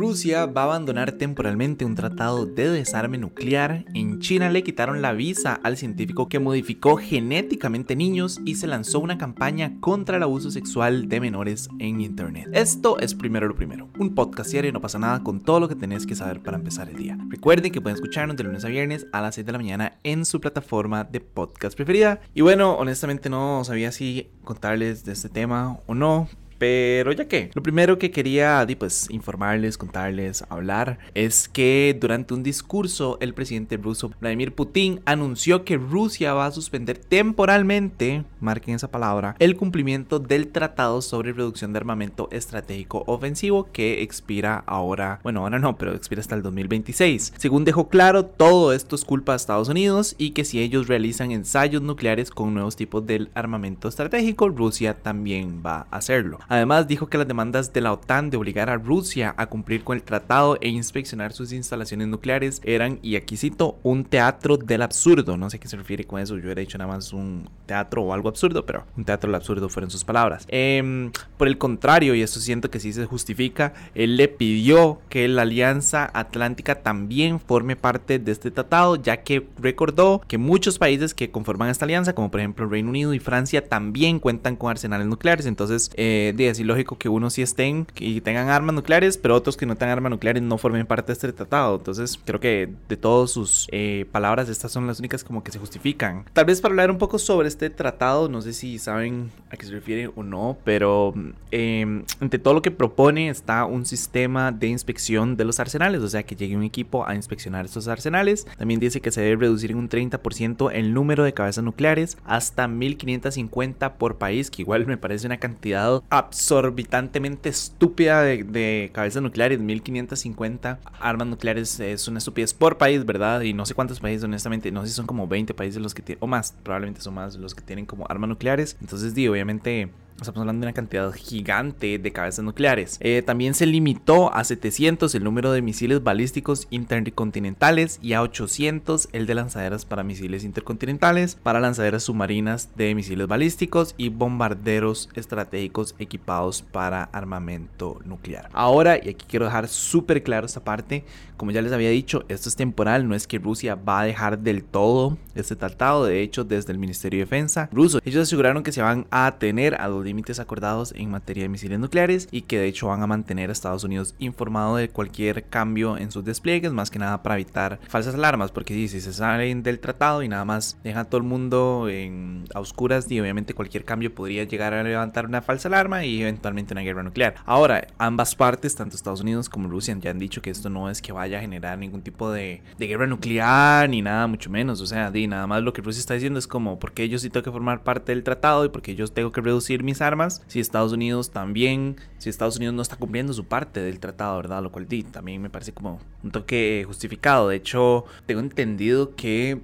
Rusia 0.00 0.46
va 0.46 0.62
a 0.62 0.64
abandonar 0.64 1.12
temporalmente 1.12 1.84
un 1.84 1.94
tratado 1.94 2.46
de 2.46 2.70
desarme 2.70 3.18
nuclear. 3.18 3.84
En 3.92 4.18
China 4.18 4.48
le 4.48 4.62
quitaron 4.62 5.02
la 5.02 5.12
visa 5.12 5.60
al 5.62 5.76
científico 5.76 6.26
que 6.26 6.38
modificó 6.38 6.96
genéticamente 6.96 7.94
niños 7.94 8.40
y 8.46 8.54
se 8.54 8.66
lanzó 8.66 9.00
una 9.00 9.18
campaña 9.18 9.74
contra 9.80 10.16
el 10.16 10.22
abuso 10.22 10.50
sexual 10.50 11.10
de 11.10 11.20
menores 11.20 11.68
en 11.80 12.00
Internet. 12.00 12.48
Esto 12.54 12.98
es 12.98 13.14
primero 13.14 13.46
lo 13.46 13.54
primero. 13.54 13.90
Un 13.98 14.14
podcast 14.14 14.50
diario 14.50 14.72
no 14.72 14.80
pasa 14.80 14.98
nada 14.98 15.22
con 15.22 15.42
todo 15.42 15.60
lo 15.60 15.68
que 15.68 15.74
tenés 15.74 16.06
que 16.06 16.16
saber 16.16 16.42
para 16.42 16.56
empezar 16.56 16.88
el 16.88 16.96
día. 16.96 17.18
Recuerden 17.28 17.70
que 17.70 17.82
pueden 17.82 17.96
escucharnos 17.96 18.38
de 18.38 18.44
lunes 18.44 18.64
a 18.64 18.68
viernes 18.68 19.06
a 19.12 19.20
las 19.20 19.34
6 19.34 19.46
de 19.46 19.52
la 19.52 19.58
mañana 19.58 19.98
en 20.02 20.24
su 20.24 20.40
plataforma 20.40 21.04
de 21.04 21.20
podcast 21.20 21.76
preferida. 21.76 22.22
Y 22.32 22.40
bueno, 22.40 22.72
honestamente 22.72 23.28
no 23.28 23.64
sabía 23.64 23.92
si 23.92 24.30
contarles 24.44 25.04
de 25.04 25.12
este 25.12 25.28
tema 25.28 25.78
o 25.86 25.94
no, 25.94 26.26
pero 26.60 27.10
ya 27.12 27.26
que, 27.26 27.50
lo 27.54 27.62
primero 27.62 27.98
que 27.98 28.10
quería 28.10 28.66
pues, 28.78 29.08
informarles, 29.08 29.78
contarles, 29.78 30.44
hablar, 30.50 30.98
es 31.14 31.48
que 31.48 31.96
durante 31.98 32.34
un 32.34 32.42
discurso 32.42 33.16
el 33.22 33.32
presidente 33.32 33.78
ruso 33.78 34.10
Vladimir 34.20 34.54
Putin 34.54 35.00
anunció 35.06 35.64
que 35.64 35.78
Rusia 35.78 36.34
va 36.34 36.44
a 36.44 36.50
suspender 36.50 36.98
temporalmente, 36.98 38.24
marquen 38.40 38.74
esa 38.74 38.90
palabra, 38.90 39.36
el 39.38 39.56
cumplimiento 39.56 40.18
del 40.18 40.48
tratado 40.48 41.00
sobre 41.00 41.32
reducción 41.32 41.72
de 41.72 41.78
armamento 41.78 42.28
estratégico 42.30 43.04
ofensivo 43.06 43.68
que 43.72 44.02
expira 44.02 44.62
ahora, 44.66 45.20
bueno, 45.22 45.40
ahora 45.40 45.58
no, 45.58 45.78
pero 45.78 45.94
expira 45.94 46.20
hasta 46.20 46.34
el 46.34 46.42
2026. 46.42 47.32
Según 47.38 47.64
dejó 47.64 47.88
claro, 47.88 48.26
todo 48.26 48.74
esto 48.74 48.96
es 48.96 49.06
culpa 49.06 49.32
de 49.32 49.36
Estados 49.36 49.70
Unidos 49.70 50.14
y 50.18 50.32
que 50.32 50.44
si 50.44 50.60
ellos 50.60 50.88
realizan 50.88 51.30
ensayos 51.30 51.80
nucleares 51.80 52.30
con 52.30 52.52
nuevos 52.52 52.76
tipos 52.76 53.06
de 53.06 53.28
armamento 53.32 53.88
estratégico, 53.88 54.50
Rusia 54.50 54.92
también 54.92 55.62
va 55.64 55.86
a 55.90 55.96
hacerlo. 55.96 56.38
Además, 56.50 56.88
dijo 56.88 57.06
que 57.06 57.16
las 57.16 57.28
demandas 57.28 57.72
de 57.72 57.80
la 57.80 57.92
OTAN 57.92 58.28
de 58.28 58.36
obligar 58.36 58.70
a 58.70 58.76
Rusia 58.76 59.36
a 59.36 59.46
cumplir 59.46 59.84
con 59.84 59.96
el 59.96 60.02
tratado 60.02 60.58
e 60.60 60.68
inspeccionar 60.68 61.32
sus 61.32 61.52
instalaciones 61.52 62.08
nucleares 62.08 62.60
eran, 62.64 62.98
y 63.02 63.14
aquí 63.14 63.36
cito, 63.36 63.78
un 63.84 64.04
teatro 64.04 64.56
del 64.56 64.82
absurdo. 64.82 65.36
No 65.36 65.48
sé 65.48 65.58
a 65.58 65.60
qué 65.60 65.68
se 65.68 65.76
refiere 65.76 66.04
con 66.04 66.18
eso, 66.20 66.36
yo 66.38 66.50
he 66.50 66.54
dicho 66.56 66.76
nada 66.76 66.92
más 66.92 67.12
un 67.12 67.48
teatro 67.66 68.02
o 68.02 68.12
algo 68.12 68.28
absurdo, 68.28 68.66
pero 68.66 68.84
un 68.96 69.04
teatro 69.04 69.28
del 69.28 69.36
absurdo 69.36 69.68
fueron 69.68 69.92
sus 69.92 70.02
palabras. 70.02 70.44
Em, 70.48 71.12
por 71.36 71.46
el 71.46 71.56
contrario, 71.56 72.16
y 72.16 72.22
esto 72.22 72.40
siento 72.40 72.68
que 72.68 72.80
sí 72.80 72.92
se 72.92 73.06
justifica, 73.06 73.72
él 73.94 74.16
le 74.16 74.26
pidió 74.26 74.98
que 75.08 75.28
la 75.28 75.42
Alianza 75.42 76.10
Atlántica 76.12 76.82
también 76.82 77.38
forme 77.38 77.76
parte 77.76 78.18
de 78.18 78.32
este 78.32 78.50
tratado, 78.50 78.96
ya 78.96 79.18
que 79.18 79.46
recordó 79.56 80.20
que 80.26 80.36
muchos 80.36 80.78
países 80.80 81.14
que 81.14 81.30
conforman 81.30 81.68
esta 81.68 81.84
alianza, 81.84 82.12
como 82.12 82.28
por 82.32 82.40
ejemplo 82.40 82.66
Reino 82.66 82.88
Unido 82.88 83.14
y 83.14 83.20
Francia, 83.20 83.68
también 83.68 84.18
cuentan 84.18 84.56
con 84.56 84.72
arsenales 84.72 85.06
nucleares. 85.06 85.46
Entonces, 85.46 85.92
eh, 85.94 86.32
es 86.48 86.60
ilógico 86.60 86.98
que 86.98 87.08
unos 87.08 87.34
sí 87.34 87.42
estén 87.42 87.86
y 87.96 88.20
tengan 88.20 88.48
armas 88.48 88.74
nucleares, 88.74 89.18
pero 89.18 89.34
otros 89.34 89.56
que 89.56 89.66
no 89.66 89.76
tengan 89.76 89.98
armas 89.98 90.10
nucleares 90.10 90.42
no 90.42 90.58
formen 90.58 90.86
parte 90.86 91.08
de 91.08 91.12
este 91.14 91.32
tratado. 91.32 91.76
Entonces, 91.76 92.18
creo 92.24 92.40
que 92.40 92.68
de 92.88 92.96
todas 92.96 93.30
sus 93.30 93.68
eh, 93.72 94.06
palabras, 94.12 94.48
estas 94.48 94.72
son 94.72 94.86
las 94.86 94.98
únicas 94.98 95.24
como 95.24 95.42
que 95.42 95.52
se 95.52 95.58
justifican. 95.58 96.24
Tal 96.32 96.44
vez 96.44 96.60
para 96.60 96.72
hablar 96.72 96.90
un 96.90 96.98
poco 96.98 97.18
sobre 97.18 97.48
este 97.48 97.70
tratado, 97.70 98.28
no 98.28 98.42
sé 98.42 98.52
si 98.52 98.78
saben 98.78 99.30
a 99.50 99.56
qué 99.56 99.66
se 99.66 99.72
refiere 99.72 100.10
o 100.14 100.22
no, 100.22 100.56
pero 100.64 101.14
eh, 101.50 102.04
entre 102.20 102.38
todo 102.38 102.54
lo 102.54 102.62
que 102.62 102.70
propone 102.70 103.28
está 103.28 103.64
un 103.64 103.86
sistema 103.86 104.52
de 104.52 104.68
inspección 104.68 105.36
de 105.36 105.44
los 105.44 105.60
arsenales, 105.60 106.00
o 106.02 106.08
sea, 106.08 106.22
que 106.22 106.36
llegue 106.36 106.56
un 106.56 106.62
equipo 106.62 107.06
a 107.06 107.14
inspeccionar 107.14 107.64
estos 107.64 107.88
arsenales. 107.88 108.46
También 108.58 108.80
dice 108.80 109.00
que 109.00 109.10
se 109.10 109.20
debe 109.20 109.42
reducir 109.42 109.70
en 109.70 109.78
un 109.78 109.88
30% 109.88 110.70
el 110.72 110.94
número 110.94 111.24
de 111.24 111.32
cabezas 111.32 111.64
nucleares 111.64 112.16
hasta 112.24 112.68
1550 112.68 113.94
por 113.94 114.16
país, 114.16 114.50
que 114.50 114.62
igual 114.62 114.86
me 114.86 114.96
parece 114.96 115.26
una 115.26 115.38
cantidad 115.38 116.02
absorbitantemente 116.30 117.48
estúpida 117.48 118.22
de, 118.22 118.90
cabezas 118.92 119.20
nucleares, 119.20 119.58
1550 119.58 120.78
armas 121.00 121.26
nucleares 121.26 121.80
es 121.80 122.06
una 122.06 122.18
estupidez 122.18 122.54
por 122.54 122.78
país, 122.78 123.04
¿verdad? 123.04 123.40
Y 123.40 123.52
no 123.52 123.66
sé 123.66 123.74
cuántos 123.74 123.98
países, 123.98 124.22
honestamente, 124.22 124.70
no 124.70 124.82
sé 124.82 124.88
si 124.88 124.94
son 124.94 125.06
como 125.06 125.26
20 125.26 125.54
países 125.54 125.82
los 125.82 125.92
que 125.92 126.02
tienen, 126.02 126.22
o 126.22 126.28
más, 126.28 126.54
probablemente 126.62 127.00
son 127.00 127.14
más 127.14 127.34
los 127.34 127.54
que 127.54 127.62
tienen 127.62 127.84
como 127.84 128.06
armas 128.08 128.28
nucleares. 128.28 128.76
Entonces, 128.80 129.12
digo, 129.12 129.32
obviamente 129.32 129.90
Estamos 130.20 130.40
hablando 130.40 130.60
de 130.60 130.66
una 130.66 130.74
cantidad 130.74 131.10
gigante 131.14 131.98
de 131.98 132.12
cabezas 132.12 132.44
nucleares. 132.44 132.98
Eh, 133.00 133.22
también 133.22 133.54
se 133.54 133.64
limitó 133.64 134.34
a 134.34 134.44
700 134.44 135.14
el 135.14 135.24
número 135.24 135.50
de 135.50 135.62
misiles 135.62 136.02
balísticos 136.02 136.66
intercontinentales 136.68 137.98
y 138.02 138.12
a 138.12 138.20
800 138.20 139.08
el 139.12 139.24
de 139.24 139.34
lanzaderas 139.34 139.86
para 139.86 140.02
misiles 140.02 140.44
intercontinentales, 140.44 141.36
para 141.36 141.58
lanzaderas 141.58 142.02
submarinas 142.02 142.68
de 142.76 142.94
misiles 142.94 143.28
balísticos 143.28 143.94
y 143.96 144.10
bombarderos 144.10 145.08
estratégicos 145.14 145.94
equipados 145.98 146.60
para 146.60 147.04
armamento 147.04 147.98
nuclear. 148.04 148.50
Ahora, 148.52 148.98
y 149.02 149.08
aquí 149.08 149.24
quiero 149.26 149.46
dejar 149.46 149.68
súper 149.68 150.22
claro 150.22 150.44
esta 150.44 150.62
parte, 150.62 151.02
como 151.38 151.52
ya 151.52 151.62
les 151.62 151.72
había 151.72 151.88
dicho, 151.88 152.24
esto 152.28 152.50
es 152.50 152.56
temporal, 152.56 153.08
no 153.08 153.14
es 153.14 153.26
que 153.26 153.38
Rusia 153.38 153.74
va 153.74 154.00
a 154.00 154.04
dejar 154.04 154.40
del 154.40 154.64
todo 154.64 155.16
este 155.34 155.56
tratado. 155.56 156.04
De 156.04 156.20
hecho, 156.20 156.44
desde 156.44 156.72
el 156.72 156.78
Ministerio 156.78 157.20
de 157.20 157.24
Defensa 157.24 157.70
ruso, 157.72 158.00
ellos 158.04 158.24
aseguraron 158.24 158.62
que 158.62 158.72
se 158.72 158.82
van 158.82 159.06
a 159.10 159.38
tener 159.38 159.76
a 159.76 159.88
los 159.88 160.04
límites 160.10 160.40
acordados 160.40 160.92
en 160.96 161.10
materia 161.10 161.44
de 161.44 161.48
misiles 161.48 161.78
nucleares 161.78 162.28
y 162.30 162.42
que 162.42 162.58
de 162.58 162.66
hecho 162.66 162.88
van 162.88 163.02
a 163.02 163.06
mantener 163.06 163.48
a 163.48 163.52
Estados 163.52 163.84
Unidos 163.84 164.14
informado 164.18 164.76
de 164.76 164.88
cualquier 164.88 165.44
cambio 165.44 165.96
en 165.96 166.10
sus 166.10 166.24
despliegues, 166.24 166.72
más 166.72 166.90
que 166.90 166.98
nada 166.98 167.22
para 167.22 167.36
evitar 167.36 167.78
falsas 167.88 168.14
alarmas, 168.14 168.50
porque 168.50 168.74
si 168.74 169.00
se 169.00 169.12
salen 169.12 169.62
del 169.62 169.78
tratado 169.78 170.22
y 170.22 170.28
nada 170.28 170.44
más 170.44 170.78
dejan 170.82 171.02
a 171.02 171.04
todo 171.04 171.18
el 171.18 171.26
mundo 171.26 171.88
en, 171.88 172.44
a 172.54 172.60
oscuras 172.60 173.10
y 173.10 173.20
obviamente 173.20 173.54
cualquier 173.54 173.84
cambio 173.84 174.14
podría 174.14 174.44
llegar 174.44 174.74
a 174.74 174.82
levantar 174.82 175.26
una 175.26 175.42
falsa 175.42 175.68
alarma 175.68 176.04
y 176.04 176.22
eventualmente 176.22 176.74
una 176.74 176.82
guerra 176.82 177.02
nuclear. 177.02 177.36
Ahora, 177.46 177.86
ambas 177.98 178.34
partes, 178.34 178.74
tanto 178.74 178.96
Estados 178.96 179.20
Unidos 179.20 179.48
como 179.48 179.68
Rusia, 179.68 179.96
ya 180.00 180.10
han 180.10 180.18
dicho 180.18 180.42
que 180.42 180.50
esto 180.50 180.70
no 180.70 180.90
es 180.90 181.00
que 181.00 181.12
vaya 181.12 181.38
a 181.38 181.40
generar 181.40 181.78
ningún 181.78 182.02
tipo 182.02 182.30
de, 182.30 182.62
de 182.78 182.86
guerra 182.86 183.06
nuclear 183.06 183.88
ni 183.88 184.02
nada, 184.02 184.26
mucho 184.26 184.50
menos. 184.50 184.80
O 184.80 184.86
sea, 184.86 185.10
di, 185.10 185.26
nada 185.26 185.46
más 185.46 185.62
lo 185.62 185.72
que 185.72 185.82
Rusia 185.82 186.00
está 186.00 186.14
diciendo 186.14 186.38
es 186.38 186.46
como, 186.46 186.78
porque 186.78 187.02
ellos 187.02 187.22
sí 187.22 187.30
tengo 187.30 187.44
que 187.44 187.50
formar 187.50 187.82
parte 187.82 188.12
del 188.12 188.24
tratado 188.24 188.64
y 188.64 188.68
porque 188.68 188.94
yo 188.94 189.06
tengo 189.08 189.32
que 189.32 189.40
reducir 189.40 189.82
mis 189.82 189.99
armas, 190.00 190.42
si 190.46 190.60
Estados 190.60 190.92
Unidos 190.92 191.30
también, 191.30 191.96
si 192.18 192.28
Estados 192.30 192.56
Unidos 192.56 192.74
no 192.74 192.82
está 192.82 192.96
cumpliendo 192.96 193.32
su 193.32 193.44
parte 193.44 193.80
del 193.80 194.00
tratado, 194.00 194.36
¿verdad? 194.36 194.62
Lo 194.62 194.72
cual 194.72 194.86
también 195.10 195.42
me 195.42 195.50
parece 195.50 195.72
como 195.72 196.00
un 196.22 196.30
toque 196.30 196.84
justificado. 196.86 197.48
De 197.48 197.56
hecho, 197.56 198.04
tengo 198.26 198.40
entendido 198.40 199.14
que 199.14 199.60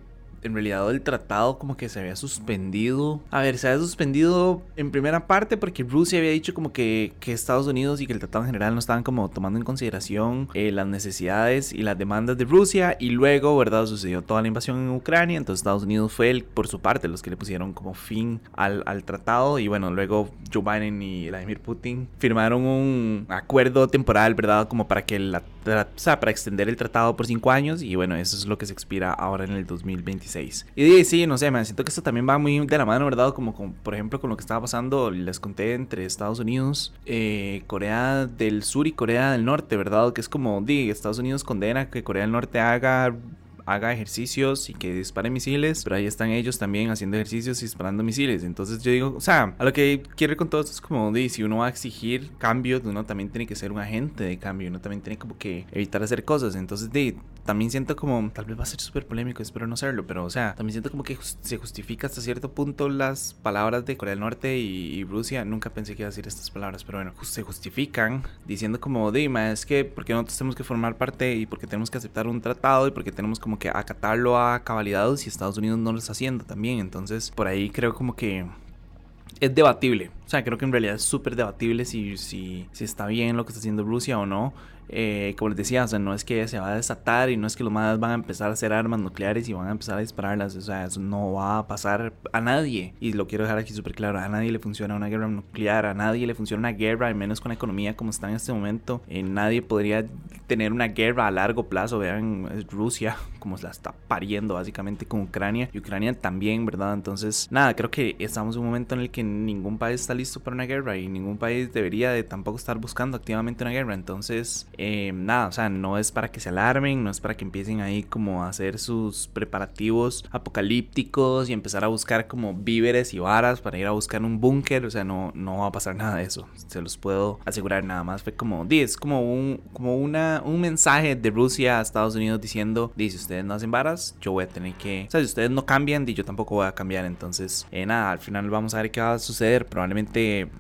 en 0.47 0.55
realidad 0.55 0.91
el 0.91 1.03
tratado 1.03 1.59
como 1.59 1.77
que 1.77 1.89
se 1.89 2.01
había 2.01 2.17
suspendido. 2.17 3.21
A 3.31 3.43
ver, 3.43 3.59
se 3.59 3.69
había 3.69 3.81
suspendido 3.81 4.63
en 4.77 4.91
primera 4.91 5.27
parte 5.27 5.57
porque 5.57 5.83
Rusia 5.83 6.19
había 6.19 6.31
dicho 6.31 6.55
como 6.55 6.73
que, 6.73 7.13
que 7.21 7.33
Estados 7.33 7.67
Unidos 7.67 8.01
y 8.01 8.07
que 8.07 8.13
el 8.13 8.19
tratado 8.19 8.45
en 8.45 8.47
general 8.47 8.75
no 8.75 8.79
estaban 8.79 9.03
como 9.03 9.29
tomando 9.29 9.59
en 9.59 9.65
consideración 9.65 10.49
eh, 10.55 10.73
las 10.73 10.87
necesidades 10.87 11.73
y 11.73 11.83
las 11.83 11.99
demandas 11.99 12.39
de 12.39 12.45
Rusia. 12.45 12.97
Y 12.99 13.11
luego, 13.11 13.57
¿verdad? 13.57 13.87
Sucedió 13.87 14.23
toda 14.23 14.43
la 14.43 14.49
invasión 14.49 14.79
en 14.79 14.91
Ucrania. 14.91 15.37
Entonces 15.37 15.61
Estados 15.61 15.85
Unidos 15.85 16.13
fue 16.13 16.31
el, 16.31 16.45
por 16.45 16.69
su 16.69 16.81
parte 16.81 17.09
los 17.09 17.23
que 17.23 17.31
le 17.31 17.37
pusieron 17.37 17.73
como 17.73 17.95
fin 17.95 18.41
al, 18.55 18.83
al 18.87 19.05
tratado. 19.05 19.59
Y 19.59 19.69
bueno, 19.69 19.91
luego 19.91 20.31
Joe 20.53 20.63
Biden 20.63 21.03
y 21.03 21.29
Vladimir 21.29 21.61
Putin 21.61 22.09
firmaron 22.19 22.65
un 22.65 23.27
acuerdo 23.29 23.89
temporal, 23.89 24.35
¿verdad? 24.35 24.69
Como 24.69 24.89
para 24.89 25.05
que 25.05 25.19
la, 25.19 25.43
o 25.67 26.21
para 26.21 26.31
extender 26.31 26.69
el 26.69 26.77
tratado 26.77 27.17
por 27.17 27.27
cinco 27.27 27.51
años. 27.51 27.83
Y 27.83 27.97
bueno, 27.97 28.17
eso 28.17 28.37
es 28.37 28.47
lo 28.47 28.59
que 28.59 28.67
se 28.67 28.73
expira 28.73 29.13
ahora 29.13 29.45
en 29.45 29.53
el 29.53 29.67
2026. 29.67 30.36
Y 30.75 31.05
sí, 31.05 31.27
no 31.27 31.39
sé, 31.39 31.51
me 31.51 31.65
siento 31.65 31.85
que 31.85 31.91
esto 31.91 32.03
también 32.03 32.29
va 32.29 32.39
muy 32.39 32.67
de 32.67 32.79
la 32.79 32.85
mano, 32.85 33.05
¿verdad? 33.05 33.35
Como, 33.35 33.55
por 33.83 33.95
ejemplo 33.95 34.21
con 34.21 34.31
lo 34.31 34.37
que 34.37 34.43
estaba 34.43 34.61
pasando, 34.61 35.11
les 35.11 35.41
conté 35.41 35.75
entre 35.75 36.05
Estados 36.05 36.39
Unidos, 36.39 36.93
eh, 37.07 37.63
Corea 37.67 38.27
del 38.27 38.63
Sur 38.63 38.87
y 38.87 38.93
Corea 38.93 39.33
del 39.33 39.45
Norte, 39.45 39.77
¿verdad? 39.77 40.13
Que 40.13 40.21
es 40.21 40.29
como, 40.29 40.61
di, 40.61 40.91
Estados 40.91 41.19
Unidos 41.19 41.45
condena 41.45 41.91
que 41.91 42.03
Corea 42.03 42.23
del 42.23 42.33
Norte 42.33 42.61
haga 42.61 43.15
haga 43.67 43.93
ejercicios 43.93 44.71
y 44.71 44.75
que 44.75 44.95
dispare 44.95 45.29
misiles, 45.29 45.83
pero 45.83 45.97
ahí 45.97 46.07
están 46.07 46.31
ellos 46.31 46.57
también 46.57 46.91
haciendo 46.91 47.17
ejercicios 47.17 47.61
y 47.61 47.65
disparando 47.67 48.03
misiles. 48.05 48.45
Entonces 48.45 48.83
yo 48.83 48.93
digo, 48.93 49.15
o 49.17 49.21
sea, 49.21 49.55
a 49.59 49.65
lo 49.65 49.73
que 49.73 50.03
quiero 50.17 50.37
con 50.37 50.49
todo 50.49 50.61
esto 50.61 50.73
es 50.73 50.81
como, 50.81 51.13
si 51.29 51.43
uno 51.43 51.59
va 51.59 51.67
a 51.67 51.69
exigir 51.69 52.31
cambios, 52.39 52.83
uno 52.85 53.05
también 53.05 53.29
tiene 53.29 53.47
que 53.47 53.57
ser 53.57 53.73
un 53.73 53.81
agente 53.81 54.25
de 54.25 54.39
cambio, 54.39 54.69
uno 54.69 54.81
también 54.81 55.03
tiene 55.03 55.19
como 55.19 55.37
que 55.37 55.67
evitar 55.73 56.03
hacer 56.03 56.25
cosas. 56.25 56.55
Entonces, 56.55 56.93
de, 56.93 57.17
también 57.47 57.71
siento 57.71 57.97
como, 57.97 58.31
tal 58.31 58.45
vez 58.45 58.59
va 58.59 58.65
a 58.65 58.67
ser 58.67 58.81
súper 58.81 59.07
polémico, 59.07 59.43
espero 59.43 59.67
no 59.67 59.77
serlo, 59.77 60.07
pero 60.07 60.25
o 60.25 60.31
sea, 60.31 60.55
también 60.57 60.73
siento 60.73 60.91
como 60.91 61.03
que 61.03 61.17
se 61.21 61.57
justifica 61.57 62.07
hasta 62.07 62.21
cierto 62.21 62.53
punto 62.53 62.89
las 62.89 63.35
palabras 63.35 63.87
de 63.87 63.97
Corea 63.97 64.11
del 64.11 64.21
Norte 64.21 64.59
y, 64.59 65.05
Rusia. 65.05 65.45
Nunca 65.45 65.71
pensé 65.71 65.95
que 65.95 66.03
iba 66.03 66.09
a 66.09 66.11
decir 66.11 66.27
estas 66.27 66.51
palabras, 66.51 66.83
pero 66.85 66.99
bueno, 66.99 67.13
se 67.23 67.43
justifican 67.43 68.25
diciendo 68.45 68.81
como, 68.81 69.13
Dima, 69.13 69.53
es 69.53 69.65
que 69.65 69.85
porque 69.85 70.13
nosotros 70.13 70.37
tenemos 70.37 70.57
que 70.57 70.65
formar 70.65 70.97
parte 70.97 71.35
y 71.37 71.47
porque 71.47 71.67
tenemos 71.67 71.91
que 71.91 71.99
aceptar 71.99 72.27
un 72.27 72.41
tratado 72.41 72.89
y 72.89 72.91
porque 72.91 73.13
tenemos 73.13 73.39
como 73.39 73.59
que 73.59 73.69
acatarlo 73.69 74.39
a 74.39 74.65
cabalidad 74.65 75.15
si 75.17 75.29
Estados 75.29 75.57
Unidos 75.59 75.79
no 75.79 75.93
lo 75.93 75.99
está 75.99 76.13
haciendo 76.13 76.45
también. 76.45 76.81
Entonces, 76.81 77.31
por 77.31 77.47
ahí 77.47 77.71
creo 77.71 77.95
como 77.95 78.17
que 78.17 78.47
es 79.41 79.55
debatible. 79.55 80.11
O 80.27 80.29
sea, 80.29 80.43
creo 80.43 80.59
que 80.59 80.65
en 80.65 80.73
realidad 80.73 80.97
es 80.97 81.03
súper 81.03 81.37
debatible 81.37 81.85
si, 81.85 82.17
si, 82.17 82.67
si 82.73 82.85
está 82.85 83.07
bien 83.07 83.37
lo 83.37 83.45
que 83.45 83.51
está 83.51 83.61
haciendo 83.61 83.85
Rusia 83.85 84.19
o 84.19 84.27
no. 84.27 84.53
Eh, 84.89 85.35
como 85.39 85.49
les 85.51 85.59
decía, 85.59 85.85
o 85.85 85.89
sea, 85.89 85.99
no 85.99 86.15
es 86.15 86.25
que 86.25 86.47
se 86.47 86.59
va 86.59 86.73
a 86.73 86.77
desatar 86.77 87.31
y 87.31 87.37
no 87.37 87.47
es 87.47 87.57
que 87.57 87.65
los 87.65 87.73
más 87.73 87.99
van 87.99 88.13
a 88.13 88.15
empezar 88.15 88.51
a 88.51 88.53
hacer 88.53 88.73
armas 88.73 89.01
nucleares 89.01 89.49
y 89.49 89.53
van 89.53 89.69
a 89.69 89.73
empezar 89.73 89.99
a 89.99 90.01
dispararlas. 90.01 90.55
O 90.57 90.61
sea, 90.61 90.85
eso 90.85 91.01
no 91.01 91.33
va 91.33 91.59
a 91.59 91.67
pasar 91.67 92.13
a 92.33 92.41
nadie. 92.41 92.95
Y 93.01 93.13
lo 93.13 93.27
quiero 93.27 93.45
dejar 93.45 93.59
aquí 93.59 93.73
súper 93.73 93.95
claro: 93.95 94.19
a 94.19 94.29
nadie 94.29 94.53
le 94.53 94.59
funciona 94.59 94.95
una 94.95 95.09
guerra 95.09 95.29
nuclear, 95.29 95.87
a 95.87 95.95
nadie 95.95 96.27
le 96.27 96.35
funciona 96.35 96.61
una 96.61 96.77
guerra, 96.77 97.09
al 97.09 97.15
menos 97.15 97.41
con 97.41 97.51
la 97.51 97.55
economía 97.55 97.97
como 97.97 98.11
está 98.11 98.29
en 98.29 98.37
este 98.37 98.53
momento. 98.53 99.03
Eh, 99.09 99.23
nadie 99.23 99.63
podría 99.63 100.07
tener 100.47 100.73
una 100.73 100.89
guerra 100.89 101.27
a 101.27 101.31
largo 101.31 101.69
plazo. 101.69 101.99
Vean, 101.99 102.49
es 102.55 102.67
Rusia 102.67 103.17
como 103.39 103.57
se 103.57 103.65
la 103.65 103.71
está 103.71 103.95
pariendo 104.09 104.55
básicamente 104.55 105.07
con 105.07 105.23
Ucrania 105.23 105.69
y 105.73 105.79
Ucrania 105.79 106.15
también, 106.19 106.65
¿verdad? 106.67 106.95
Entonces, 106.95 107.49
nada, 107.51 107.75
creo 107.75 107.91
que 107.91 108.17
estamos 108.19 108.57
en 108.57 108.61
un 108.63 108.67
momento 108.67 108.95
en 108.95 109.03
el 109.03 109.11
que 109.11 109.23
ningún 109.23 109.79
país 109.79 110.01
está 110.01 110.15
listo 110.17 110.41
para 110.41 110.55
una 110.55 110.65
guerra 110.65 110.97
y 110.97 111.09
ningún 111.09 111.39
país 111.39 111.73
debería 111.73 112.11
de 112.11 112.23
tampoco 112.23 112.59
estar 112.59 112.79
buscando 112.79 113.17
activamente 113.17 113.65
una 113.65 113.73
guerra. 113.73 113.95
Entonces, 113.95 114.67
eh, 114.79 115.13
nada, 115.15 115.49
o 115.49 115.53
sea, 115.53 115.69
no 115.69 115.99
es 115.99 116.13
para 116.13 116.31
que 116.31 116.41
se 116.41 116.49
alarmen, 116.49 117.05
no 117.05 117.11
es 117.11 117.21
para 117.21 117.37
que 117.37 117.45
empiecen 117.45 117.81
ahí 117.81 118.03
como 118.03 118.45
a 118.45 118.49
hacer 118.49 118.79
sus 118.79 119.29
preparativos 119.29 120.25
apocalípticos 120.31 121.49
y 121.49 121.53
empezar 121.53 121.85
a 121.85 121.89
buscar 121.89 122.27
como 122.27 122.55
víveres 122.55 123.15
y 123.15 123.19
varas 123.19 123.61
para 123.61 123.79
ir 123.79 123.87
a 123.87 123.93
buscar 123.93 124.23
un 124.23 124.41
búnker. 124.41 124.87
O 124.87 124.91
sea, 124.91 125.05
no, 125.05 125.33
no 125.35 125.59
va 125.59 125.67
a 125.67 125.73
pasar 125.73 125.97
nada 125.97 126.17
de 126.17 126.25
eso. 126.25 126.47
Se 126.67 126.81
los 126.81 126.97
puedo 126.97 127.39
asegurar 127.45 127.85
nada 127.85 128.05
más. 128.05 128.23
Fue 128.23 128.35
como, 128.35 128.67
es 128.71 128.97
como 128.97 129.21
un, 129.21 129.61
como 129.73 129.97
una, 129.97 130.43
un 130.45 130.61
mensaje 130.61 131.17
de 131.17 131.31
Rusia 131.31 131.79
a 131.79 131.83
Estados 131.83 132.15
Unidos 132.15 132.41
diciendo, 132.41 132.93
dice, 132.97 133.17
ustedes 133.17 133.45
no 133.45 133.55
hacen 133.55 133.71
varas, 133.71 134.17
yo 134.21 134.33
voy 134.33 134.45
a 134.45 134.49
tener 134.49 134.75
que, 134.75 135.05
o 135.09 135.11
sea, 135.11 135.21
si 135.21 135.27
ustedes 135.27 135.51
no 135.51 135.65
cambian, 135.65 136.07
y 136.07 136.15
yo 136.15 136.25
tampoco 136.25 136.57
voy 136.57 136.67
a 136.67 136.73
cambiar. 136.73 137.05
Entonces, 137.05 137.67
eh, 137.71 137.87
nada, 137.87 138.13
al 138.13 138.19
final 138.19 138.51
vamos 138.51 138.75
a 138.75 138.83
ver 138.83 138.91
qué 138.91 139.01
va 139.01 139.15
a 139.15 139.19
suceder. 139.19 139.67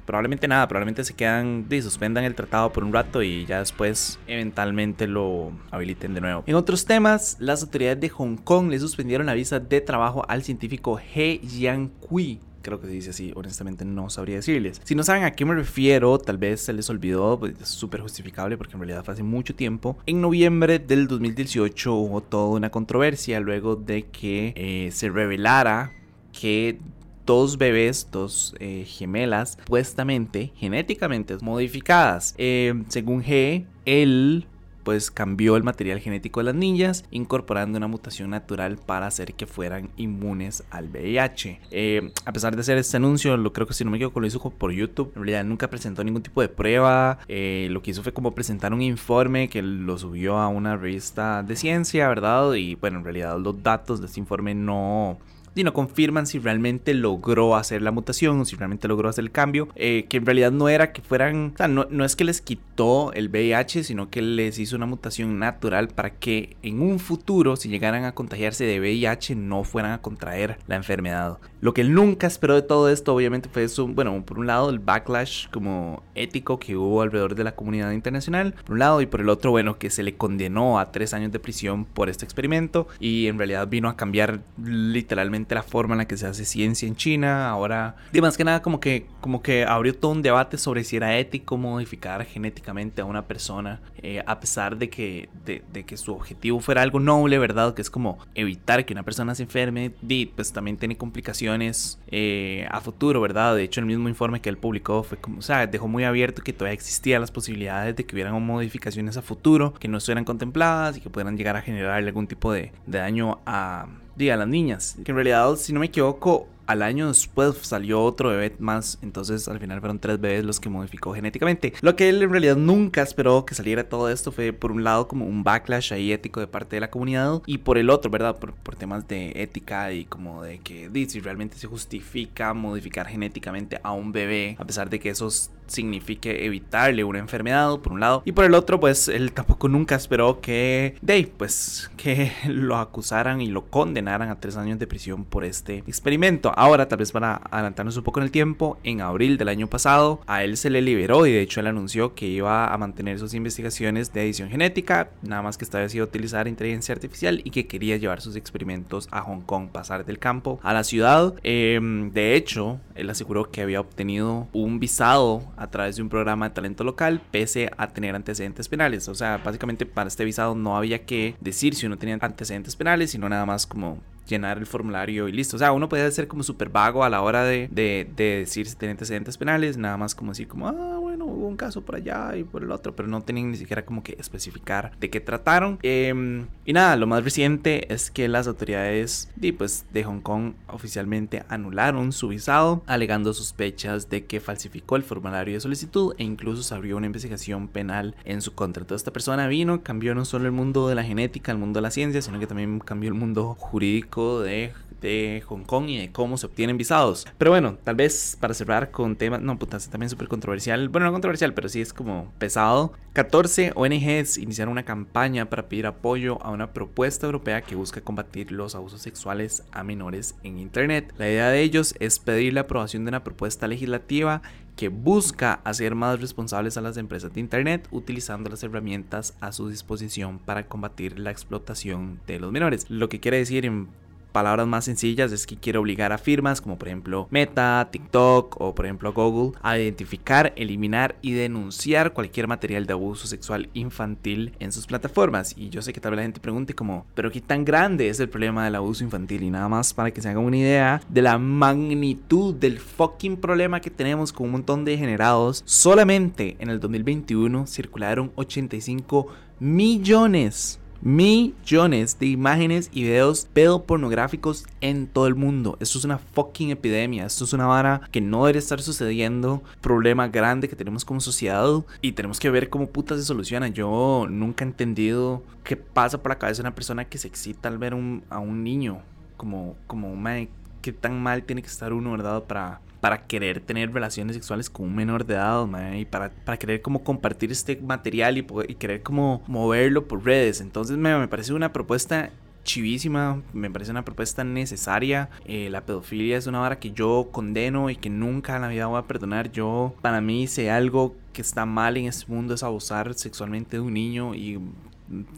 Probablemente, 0.04 0.48
nada, 0.48 0.69
probablemente 0.69 1.04
se 1.04 1.14
quedan, 1.14 1.66
y 1.70 1.82
suspendan 1.82 2.25
el 2.25 2.34
tratado 2.34 2.72
por 2.72 2.84
un 2.84 2.93
rato 2.93 3.22
y 3.22 3.46
ya 3.46 3.60
después 3.60 4.19
eventualmente 4.26 5.06
lo 5.06 5.52
habiliten 5.70 6.14
de 6.14 6.20
nuevo. 6.20 6.44
En 6.46 6.54
otros 6.54 6.84
temas, 6.84 7.37
las 7.40 7.62
autoridades 7.62 8.00
de 8.00 8.08
Hong 8.08 8.37
Kong 8.37 8.70
le 8.70 8.78
suspendieron 8.78 9.26
la 9.26 9.34
visa 9.34 9.60
de 9.60 9.81
trabajo 9.81 10.25
al 10.28 10.43
científico 10.43 11.00
He 11.14 11.40
Jiankui 11.43 12.40
creo 12.66 12.81
que 12.81 12.88
se 12.88 12.93
dice 12.94 13.10
así, 13.10 13.32
honestamente 13.37 13.84
no 13.84 14.10
sabría 14.10 14.37
decirles. 14.37 14.81
Si 14.82 14.96
no 14.96 15.04
saben 15.04 15.22
a 15.22 15.31
qué 15.31 15.44
me 15.44 15.54
refiero, 15.54 16.19
tal 16.19 16.37
vez 16.37 16.62
se 16.62 16.72
les 16.72 16.90
olvidó, 16.90 17.38
pues 17.38 17.54
es 17.60 17.69
súper 17.69 18.00
justificable 18.00 18.58
porque 18.58 18.72
en 18.72 18.81
realidad 18.81 19.04
fue 19.04 19.14
hace 19.14 19.22
mucho 19.22 19.54
tiempo. 19.54 19.96
En 20.06 20.20
noviembre 20.20 20.81
del 20.81 21.06
2018 21.06 21.94
hubo 21.94 22.20
toda 22.22 22.48
una 22.48 22.70
controversia 22.70 23.38
luego 23.38 23.76
de 23.76 24.06
que 24.06 24.52
eh, 24.56 24.90
se 24.90 25.08
revelara 25.08 25.93
que 26.32 26.81
dos 27.26 27.58
bebés, 27.58 28.08
dos 28.11 28.55
eh, 28.61 28.84
gemelas, 28.87 29.58
supuestamente 29.58 30.52
genéticamente 30.56 31.37
modificadas. 31.43 32.34
Eh, 32.38 32.84
según 32.88 33.23
G, 33.23 33.67
él 33.84 34.46
pues 34.84 35.11
cambió 35.11 35.56
el 35.56 35.64
material 35.64 35.99
genético 35.99 36.38
de 36.38 36.44
las 36.44 36.55
niñas, 36.55 37.05
incorporando 37.11 37.76
una 37.76 37.88
mutación 37.88 38.31
natural 38.31 38.76
para 38.76 39.08
hacer 39.08 39.34
que 39.34 39.44
fueran 39.44 39.90
inmunes 39.96 40.62
al 40.70 40.88
VIH. 40.88 41.61
Eh, 41.73 42.12
a 42.25 42.32
pesar 42.32 42.55
de 42.55 42.61
hacer 42.61 42.78
este 42.78 42.96
anuncio, 42.96 43.37
lo 43.37 43.52
creo 43.52 43.67
que 43.67 43.75
si 43.75 43.84
no 43.84 43.90
me 43.90 43.96
equivoco 43.96 44.20
lo 44.20 44.29
hizo 44.29 44.38
por 44.38 44.70
YouTube, 44.70 45.08
en 45.17 45.22
realidad 45.22 45.44
nunca 45.44 45.69
presentó 45.69 46.05
ningún 46.05 46.22
tipo 46.22 46.40
de 46.40 46.49
prueba, 46.49 47.19
lo 47.26 47.82
que 47.82 47.90
hizo 47.90 48.05
fue 48.05 48.12
como 48.12 48.32
presentar 48.32 48.72
un 48.72 48.81
informe 48.81 49.49
que 49.49 49.61
lo 49.61 49.99
subió 49.99 50.38
a 50.38 50.46
una 50.46 50.76
revista 50.76 51.43
de 51.43 51.56
ciencia, 51.56 52.06
¿verdad? 52.06 52.55
Y 52.55 52.76
bueno, 52.76 52.99
en 52.99 53.05
realidad 53.05 53.40
los 53.40 53.61
datos 53.64 53.99
de 54.00 54.06
este 54.06 54.20
informe 54.20 54.55
no 54.55 55.19
y 55.56 55.64
no 55.64 55.73
confirman 55.73 56.26
si 56.26 56.38
realmente 56.38 56.94
logró 56.94 57.56
hacer 57.56 57.82
la 57.82 57.91
mutación, 57.91 58.47
si 58.47 58.56
realmente 58.56 58.88
logró 58.88 59.08
hacer 59.08 59.25
el 59.25 59.31
cambio, 59.31 59.69
eh, 59.75 60.06
que 60.08 60.19
en 60.19 60.26
realidad 60.26 60.53
no 60.53 60.69
era 60.69 60.93
que 60.93 61.03
fueran, 61.03 61.53
o 61.55 61.56
sea, 61.56 61.69
no, 61.69 61.87
no, 61.91 62.05
es 62.05 62.14
que 62.14 62.25
les 62.25 62.41
quitó 62.41 63.12
el 63.14 63.29
VIH, 63.29 63.85
sino 63.85 64.11
que 64.11 64.23
les 64.23 64.58
hizo 64.58 64.76
una 64.76 64.87
mutación 64.87 65.38
natural 65.38 65.88
para 65.88 66.11
que 66.11 66.56
en 66.62 66.81
un 66.81 66.99
futuro, 66.99 67.56
si 67.56 67.69
llegaran 67.69 68.05
a 68.05 68.12
contagiarse 68.12 68.64
de 68.64 68.79
VIH, 68.81 69.35
no 69.35 69.64
fueran 69.64 69.93
a 69.93 70.03
contraer 70.03 70.58
la 70.67 70.76
enfermedad. 70.76 71.38
Lo 71.61 71.73
que 71.75 71.81
él 71.81 71.94
nunca 71.94 72.26
esperó 72.26 72.55
de 72.55 72.62
todo 72.62 72.91
esto, 72.91 73.14
obviamente, 73.14 73.49
fue 73.49 73.64
eso, 73.64 73.88
bueno, 73.88 74.23
por 74.25 74.38
un 74.38 74.47
lado, 74.47 74.69
el 74.70 74.79
backlash 74.79 75.49
como 75.50 76.03
ético 76.14 76.58
que 76.58 76.76
hubo 76.76 77.03
alrededor 77.03 77.35
de 77.35 77.44
la 77.44 77.55
comunidad 77.55 77.93
internacional, 77.93 78.55
por 78.64 78.75
un 78.75 78.79
lado, 78.81 79.00
y 79.00 79.06
por 79.06 79.20
el 79.20 79.29
otro, 79.31 79.50
bueno, 79.50 79.79
que 79.79 79.91
se 79.91 80.03
le 80.03 80.17
condenó 80.17 80.79
a 80.79 80.93
tres 80.93 81.14
años 81.14 81.32
de 81.32 81.41
prisión 81.41 81.87
por 81.87 82.08
este 82.08 82.25
experimento 82.25 82.88
y 83.00 83.26
en 83.26 83.38
realidad 83.38 83.69
vino 83.69 83.88
a 83.88 83.97
cambiar 83.97 84.41
literalmente 84.62 85.45
la 85.54 85.62
forma 85.62 85.94
en 85.94 85.98
la 85.98 86.08
que 86.08 86.16
se 86.16 86.26
hace 86.26 86.44
ciencia 86.44 86.88
en 86.88 86.96
China. 86.96 87.48
Ahora, 87.48 87.96
de 88.12 88.20
más 88.20 88.37
que 88.37 88.44
nada, 88.44 88.62
como 88.62 88.81
que, 88.81 89.06
como 89.20 89.43
que 89.43 89.64
abrió 89.64 89.94
todo 89.94 90.12
un 90.12 90.22
debate 90.22 90.58
sobre 90.58 90.84
si 90.84 90.96
era 90.96 91.16
ético 91.19 91.56
modificar 91.56 92.25
genéticamente 92.25 93.02
a 93.02 93.04
una 93.04 93.26
persona, 93.26 93.81
eh, 93.98 94.22
a 94.26 94.40
pesar 94.40 94.76
de 94.76 94.90
que, 94.90 95.28
de, 95.44 95.84
que 95.84 95.96
su 95.96 96.12
objetivo 96.12 96.60
fuera 96.60 96.82
algo 96.82 97.00
noble, 97.00 97.38
¿verdad? 97.38 97.75
Que 97.75 97.82
es 97.82 97.90
como 97.90 98.19
evitar 98.34 98.84
que 98.84 98.93
una 98.93 99.02
persona 99.02 99.34
se 99.34 99.44
enferme, 99.44 99.93
y 100.08 100.26
pues 100.26 100.52
también 100.52 100.76
tiene 100.76 100.96
complicaciones 100.96 101.98
eh, 102.08 102.66
a 102.70 102.81
futuro, 102.81 103.20
¿verdad? 103.20 103.54
De 103.54 103.62
hecho, 103.62 103.81
el 103.81 103.87
mismo 103.87 104.08
informe 104.08 104.40
que 104.40 104.48
él 104.48 104.58
publicó 104.58 105.02
fue 105.02 105.19
como, 105.19 105.38
o 105.38 105.43
sea, 105.43 105.66
dejó 105.66 105.88
muy 105.88 106.04
abierto 106.04 106.43
que 106.43 106.52
todavía 106.52 106.75
existían 106.75 107.20
las 107.20 107.31
posibilidades 107.31 107.96
de 107.96 108.04
que 108.04 108.14
hubieran 108.14 108.40
modificaciones 108.43 109.16
a 109.16 109.22
futuro 109.22 109.75
que 109.75 109.88
no 109.88 109.98
estuvieran 109.98 110.25
contempladas 110.25 110.96
y 110.96 111.00
que 111.00 111.10
pudieran 111.10 111.37
llegar 111.37 111.56
a 111.56 111.62
generar 111.62 111.93
algún 111.93 112.26
tipo 112.26 112.52
de, 112.52 112.72
de 112.87 112.98
daño 112.98 113.40
a 113.46 113.87
diga, 114.17 114.37
las 114.37 114.49
niñas. 114.49 114.97
Que 115.05 115.13
en 115.13 115.17
realidad, 115.17 115.57
si 115.57 115.73
no 115.73 115.81
me 115.81 115.87
equivoco, 115.87 116.49
al 116.67 116.83
año 116.83 117.09
después 117.09 117.57
salió 117.63 118.03
otro 118.03 118.31
bebé 118.31 118.55
más, 118.59 118.99
entonces 119.03 119.49
al 119.49 119.59
final 119.59 119.81
fueron 119.81 119.99
tres 119.99 120.21
bebés 120.21 120.45
los 120.45 120.61
que 120.61 120.69
modificó 120.69 121.15
genéticamente. 121.15 121.73
Lo 121.81 121.97
que 121.97 122.09
él 122.09 122.23
en 122.23 122.31
realidad 122.31 122.57
nunca 122.57 123.03
esperó 123.03 123.45
que 123.45 123.55
saliera 123.55 123.89
todo 123.89 124.11
esto 124.11 124.33
fue 124.33 124.53
por 124.53 124.73
un 124.73 124.85
lado 124.85 125.09
como 125.09 125.27
un 125.27 125.45
backlash 125.45 125.93
ahí 125.93 126.13
ético 126.13 126.41
de 126.41 126.47
parte 126.47 126.77
de 126.77 126.81
la 126.81 126.91
comunidad 126.91 127.43
y 127.47 127.59
por 127.59 127.79
el 127.79 127.91
otro, 127.91 128.11
¿verdad? 128.11 128.37
Por, 128.37 128.55
temas 128.77 129.09
de 129.09 129.33
ética 129.37 129.91
y 129.93 130.05
como 130.05 130.43
de 130.43 130.59
que 130.59 130.91
si 131.09 131.21
realmente 131.21 131.57
se 131.57 131.67
justifica 131.67 132.53
modificar 132.53 133.07
genéticamente 133.07 133.81
a 133.83 133.93
un 133.93 134.13
bebé, 134.13 134.55
a 134.59 134.67
pesar 134.67 134.91
de 134.91 135.01
que 135.01 135.09
eso 135.09 135.31
signifique 135.67 136.45
evitarle 136.45 137.05
una 137.05 137.19
enfermedad, 137.19 137.79
por 137.79 137.93
un 137.93 138.01
lado, 138.01 138.23
y 138.25 138.33
por 138.33 138.45
el 138.45 138.55
otro, 138.55 138.79
pues 138.81 139.09
él 139.09 139.33
tampoco 139.33 139.69
nunca 139.69 139.95
esperó 139.95 140.41
que, 140.41 140.97
de 141.03 141.33
pues, 141.37 141.91
que 141.97 142.33
lo 142.47 142.77
acusaran 142.77 143.41
y 143.41 143.49
lo 143.49 143.67
condenaran 143.67 144.29
a 144.29 144.41
tres 144.41 144.57
años 144.57 144.79
de 144.79 144.87
prisión 144.87 145.25
por 145.25 145.45
este 145.45 145.79
experimento. 145.79 146.53
Ahora, 146.58 146.88
tal 146.88 147.00
vez 147.00 147.12
para 147.12 147.43
adelantarnos 147.50 147.99
un 147.99 148.03
poco 148.03 148.19
en 148.19 148.25
el 148.25 148.31
tiempo, 148.31 148.79
en 148.82 149.03
abril 149.03 149.37
del 149.37 149.50
año 149.50 149.67
pasado, 149.67 150.23
a 150.26 150.43
él 150.43 150.56
se 150.56 150.70
le 150.70 150.81
liberó 150.81 151.26
y 151.26 151.32
de 151.32 151.43
hecho 151.43 151.61
él 151.61 151.67
anunció 151.67 152.14
que 152.14 152.26
iba 152.26 152.73
a 152.73 152.79
mantener 152.79 153.19
sus 153.19 153.35
investigaciones 153.35 154.14
de 154.14 154.23
edición 154.23 154.49
genética, 154.49 155.11
nada 155.20 155.43
más 155.43 155.58
que 155.58 155.67
esta 155.67 155.81
vez 155.81 155.94
iba 155.94 156.06
a 156.06 156.08
utilizar 156.08 156.49
inteligencia 156.49 156.94
artificial 156.94 157.43
y 157.44 157.50
que 157.50 157.67
quería 157.67 157.99
llevar 157.99 158.23
sus 158.23 158.37
experimentos 158.37 159.06
a 159.11 159.20
Hong 159.20 159.43
Kong, 159.43 159.69
pasar 159.69 160.06
del 160.06 160.19
campo 160.19 160.58
a 160.62 160.73
la 160.73 160.82
ciudad. 160.82 161.35
Em, 161.43 162.11
de 162.12 162.37
hecho, 162.37 162.81
él 162.94 163.11
aseguró 163.11 163.50
que 163.50 163.61
había 163.61 163.81
obtenido 163.81 164.49
un 164.55 164.81
visado 164.81 165.43
a 165.58 165.67
través 165.67 165.97
de 165.97 166.03
un 166.03 166.08
programa 166.08 166.49
de 166.49 166.55
talento 166.55 166.85
local, 166.85 167.20
pese 167.31 167.70
a 167.76 167.88
tener 167.88 168.14
antecedentes 168.14 168.67
penales. 168.67 169.08
O 169.08 169.14
sea, 169.14 169.43
básicamente 169.44 169.85
para 169.85 170.08
este 170.08 170.25
visado 170.25 170.55
no 170.55 170.79
había 170.79 171.05
que 171.05 171.37
decir 171.38 171.75
si 171.75 171.84
uno 171.84 171.98
tenía 171.98 172.17
antecedentes 172.19 172.77
penales, 172.77 173.10
sino 173.10 173.29
nada 173.29 173.44
más 173.44 173.67
como 173.67 173.98
llenar 174.27 174.59
el 174.59 174.67
formulario 174.67 175.29
y 175.29 175.33
listo. 175.33 175.56
O 175.56 175.59
sea, 175.59 175.73
uno 175.73 175.89
puede 175.89 176.11
ser 176.11 176.29
como 176.29 176.43
súper 176.43 176.69
vago 176.69 177.05
a 177.05 177.11
la 177.11 177.23
hora 177.23 177.45
de, 177.45 177.69
de, 177.71 178.06
decir 178.17 178.67
si 178.67 178.77
tiene 178.77 178.93
antecedentes 178.93 179.39
penales, 179.39 179.77
nada 179.77 179.97
más 179.97 180.15
como 180.15 180.33
decir 180.33 180.49
como, 180.49 180.69
ah, 180.69 180.99
bueno, 181.17 181.32
hubo 181.32 181.49
un 181.49 181.56
caso 181.56 181.81
por 181.81 181.96
allá 181.96 182.37
y 182.37 182.44
por 182.44 182.63
el 182.63 182.70
otro, 182.70 182.94
pero 182.94 183.08
no 183.08 183.23
tenían 183.23 183.51
ni 183.51 183.56
siquiera 183.56 183.87
como 183.87 184.03
que 184.03 184.17
especificar 184.19 184.93
de 185.01 185.08
qué 185.08 185.20
trataron. 185.20 185.79
Em, 185.82 186.46
y 186.67 186.75
nada, 186.75 186.96
lo 186.96 187.06
más 187.06 187.25
reciente 187.25 187.93
es 187.93 188.11
que 188.11 188.29
las 188.29 188.46
autoridades 188.46 189.31
de, 189.37 189.55
pues, 189.55 189.87
de 189.93 190.05
Hong 190.05 190.20
Kong 190.20 190.53
oficialmente 190.69 191.44
anularon 191.49 192.13
su 192.13 192.29
visado, 192.29 192.82
alegando 192.87 193.32
sospechas 193.32 194.11
de 194.11 194.27
que 194.27 194.41
falsificó 194.41 194.96
el 194.96 195.05
formulario 195.05 195.55
de 195.55 195.61
solicitud 195.61 196.15
e 196.19 196.25
incluso 196.25 196.63
se 196.63 196.75
abrió 196.75 196.99
una 196.99 197.06
investigación 197.06 197.69
penal 197.69 198.15
en 198.25 198.43
su 198.43 198.55
contra. 198.55 198.85
Toda 198.85 198.96
esta 198.96 199.13
persona 199.13 199.49
vino, 199.49 199.82
cambió 199.82 200.15
no 200.15 200.27
solo 200.27 200.44
el 200.44 200.53
mundo 200.53 200.89
de 200.89 200.96
la 200.96 201.05
genética, 201.05 201.51
el 201.51 201.58
mundo 201.58 201.79
de 201.79 201.82
la 201.82 201.91
ciencia, 201.91 202.20
sino 202.20 202.39
que 202.39 202.46
también 202.46 202.79
cambió 202.81 203.08
el 203.08 203.15
mundo 203.15 203.55
jurídico 203.58 204.43
de 204.43 204.73
de 205.01 205.43
Hong 205.46 205.65
Kong 205.65 205.89
y 205.89 205.99
de 205.99 206.13
cómo 206.13 206.37
se 206.37 206.46
obtienen 206.46 206.77
visados. 206.77 207.27
Pero 207.39 207.51
bueno, 207.51 207.77
tal 207.85 207.94
vez 207.94 208.37
para 208.41 208.55
cerrar 208.55 208.91
con 208.91 209.17
temas, 209.17 209.41
no, 209.41 209.58
puta, 209.58 209.79
también 209.79 210.11
súper 210.11 210.29
controversial. 210.29 210.89
Bueno, 210.89 211.06
no 211.06 211.13
controversial, 211.13 211.55
pero 211.55 211.69
sí 211.69 211.81
es 211.81 211.93
como 211.93 212.32
pesado. 212.39 212.93
14 213.15 213.72
ONGs 213.75 214.36
iniciaron 214.36 214.72
una 214.72 214.84
campaña 214.84 215.48
para 215.48 215.69
pedir 215.69 215.86
apoyo 215.86 216.43
a 216.43 216.51
una 216.51 216.72
propuesta 216.72 217.25
europea 217.25 217.63
que 217.63 217.75
busca 217.75 218.03
combatir 218.03 218.53
los 218.53 218.75
abusos 218.75 219.01
sexuales 219.01 219.63
a 219.72 219.82
menores 219.84 220.34
en 220.43 220.58
Internet. 220.58 221.15
La 221.17 221.27
idea 221.27 221.48
de 221.48 221.63
ellos 221.63 221.94
es 221.98 222.19
pedir 222.19 222.53
la 222.53 222.63
aprobación 222.63 223.05
de 223.05 223.08
una 223.08 223.25
propuesta 223.25 223.67
legislativa 223.67 224.43
que 224.77 224.89
busca 224.89 225.60
hacer 225.65 225.94
más 225.94 226.20
responsables 226.20 226.77
a 226.77 226.82
las 226.82 226.98
empresas 226.98 227.32
de 227.32 227.41
Internet 227.41 227.89
utilizando 227.91 228.51
las 228.51 228.63
herramientas 228.63 229.34
a 229.41 229.53
su 229.53 229.70
disposición 229.70 230.39
para 230.39 230.67
combatir 230.67 231.19
la 231.19 231.31
explotación 231.31 232.20
de 232.27 232.39
los 232.39 232.53
menores. 232.53 232.84
Lo 232.91 233.08
que 233.08 233.20
quiere 233.20 233.39
decir 233.39 233.65
en 233.65 233.89
palabras 234.36 234.66
más 234.66 234.84
sencillas 234.84 235.32
es 235.32 235.46
que 235.46 235.56
quiere 235.56 235.78
obligar 235.78 236.12
a 236.12 236.19
firmas 236.19 236.60
como 236.60 236.76
por 236.76 236.88
ejemplo 236.88 237.26
Meta, 237.31 237.88
TikTok 237.90 238.60
o 238.60 238.74
por 238.74 238.84
ejemplo 238.84 239.14
Google 239.14 239.58
a 239.62 239.78
identificar, 239.78 240.52
eliminar 240.56 241.16
y 241.22 241.32
denunciar 241.32 242.12
cualquier 242.12 242.46
material 242.46 242.84
de 242.84 242.93
abuso 242.93 243.26
sexual 243.26 243.70
infantil 243.72 244.52
en 244.58 244.72
sus 244.72 244.86
plataformas. 244.86 245.55
Y 245.56 245.70
yo 245.70 245.81
sé 245.81 245.94
que 245.94 246.02
tal 246.02 246.10
vez 246.10 246.19
la 246.19 246.24
gente 246.24 246.40
pregunte 246.40 246.74
como, 246.74 247.06
pero 247.14 247.31
qué 247.31 247.40
tan 247.40 247.64
grande 247.64 248.10
es 248.10 248.20
el 248.20 248.28
problema 248.28 248.66
del 248.66 248.74
abuso 248.74 249.05
infantil 249.05 249.43
y 249.43 249.50
nada 249.50 249.70
más 249.70 249.94
para 249.94 250.10
que 250.10 250.20
se 250.20 250.28
hagan 250.28 250.44
una 250.44 250.58
idea 250.58 251.00
de 251.08 251.22
la 251.22 251.38
magnitud 251.38 252.55
del 252.55 252.78
fucking 252.78 253.38
problema 253.38 253.81
que 253.81 253.88
tenemos 253.88 254.34
con 254.34 254.48
un 254.48 254.52
montón 254.52 254.84
de 254.84 254.90
degenerados. 254.93 255.62
Solamente 255.64 256.56
en 256.58 256.69
el 256.69 256.78
2021 256.78 257.66
circularon 257.66 258.32
85 258.34 259.28
millones 259.60 260.78
millones 261.00 262.19
de 262.19 262.26
imágenes 262.26 262.91
y 262.93 263.03
videos 263.03 263.48
pedopornográficos 263.53 264.67
en 264.81 265.06
todo 265.06 265.26
el 265.26 265.34
mundo. 265.34 265.76
Esto 265.81 265.98
es 265.98 266.05
una 266.05 266.19
fucking 266.19 266.70
epidemia. 266.70 267.26
Esto 267.26 267.44
es 267.44 267.53
una 267.53 267.67
vara 267.67 268.03
que 268.10 268.20
no 268.20 268.44
debería 268.44 268.60
estar 268.60 268.81
sucediendo. 268.81 269.62
Problema 269.81 270.29
grande 270.29 270.69
que 270.69 270.76
tenemos 270.76 271.05
como 271.05 271.20
sociedad 271.20 271.67
y 272.00 272.12
tenemos 272.12 272.38
que 272.38 272.50
ver 272.50 272.69
cómo 272.69 272.88
puta 272.88 273.17
se 273.17 273.22
soluciona. 273.22 273.69
Yo 273.69 274.26
nunca 274.29 274.65
he 274.65 274.69
entendido 274.69 275.43
qué 275.65 275.76
pasa 275.76 276.22
por 276.22 276.31
la 276.31 276.38
cabeza 276.38 276.62
de 276.62 276.69
una 276.69 276.74
persona 276.74 277.05
que 277.06 277.19
se 277.19 277.29
excita 277.29 277.69
al 277.69 277.79
ver 277.79 277.94
a 278.31 278.38
un 278.38 278.65
niño. 278.65 279.00
Como, 279.36 279.76
como, 279.86 280.17
man, 280.17 280.48
qué 280.86 280.93
tan 280.93 281.20
mal 281.20 281.43
tiene 281.43 281.62
que 281.62 281.69
estar 281.69 281.93
uno, 281.93 282.12
¿verdad? 282.12 282.44
Para 282.44 282.81
para 283.00 283.26
querer 283.26 283.60
tener 283.60 283.93
relaciones 283.93 284.34
sexuales 284.34 284.70
con 284.70 284.86
un 284.86 284.96
menor 284.96 285.26
de 285.26 285.34
edad, 285.34 285.66
y 285.94 286.06
para, 286.06 286.31
para 286.31 286.58
querer 286.58 286.82
como 286.82 287.05
compartir 287.05 287.52
este 287.52 287.76
material 287.76 288.38
y, 288.38 288.43
querer 288.74 289.02
como 289.02 289.43
moverlo 289.46 290.08
por 290.08 290.24
redes. 290.24 290.60
Entonces 290.60 290.96
me, 290.96 291.16
me 291.16 291.28
parece 291.28 291.52
una 291.52 291.72
propuesta 291.72 292.31
chivísima, 292.64 293.43
me 293.52 293.70
parece 293.70 293.93
una 293.93 294.05
propuesta 294.05 294.43
necesaria. 294.44 295.28
Eh, 295.44 295.69
la 295.70 295.82
pedofilia 295.82 296.36
es 296.36 296.48
una 296.48 296.58
vara 296.58 296.81
que 296.81 296.90
yo 296.90 297.28
condeno 297.31 297.90
y 297.90 297.96
que 297.96 298.10
nunca 298.10 298.56
en 298.56 298.62
la 298.62 298.69
vida 298.69 298.86
voy 298.86 298.98
a 298.98 299.02
perdonar. 299.02 299.52
Yo, 299.52 299.94
para 300.00 300.20
mí, 300.20 300.48
si 300.48 300.66
algo 300.66 301.14
que 301.32 301.43
está 301.43 301.64
mal 301.64 301.96
en 301.96 302.06
este 302.06 302.32
mundo 302.32 302.55
es 302.55 302.62
abusar 302.62 303.14
sexualmente 303.14 303.76
de 303.76 303.82
un 303.82 303.94
niño 303.94 304.34
y, 304.34 304.56
o 304.56 304.62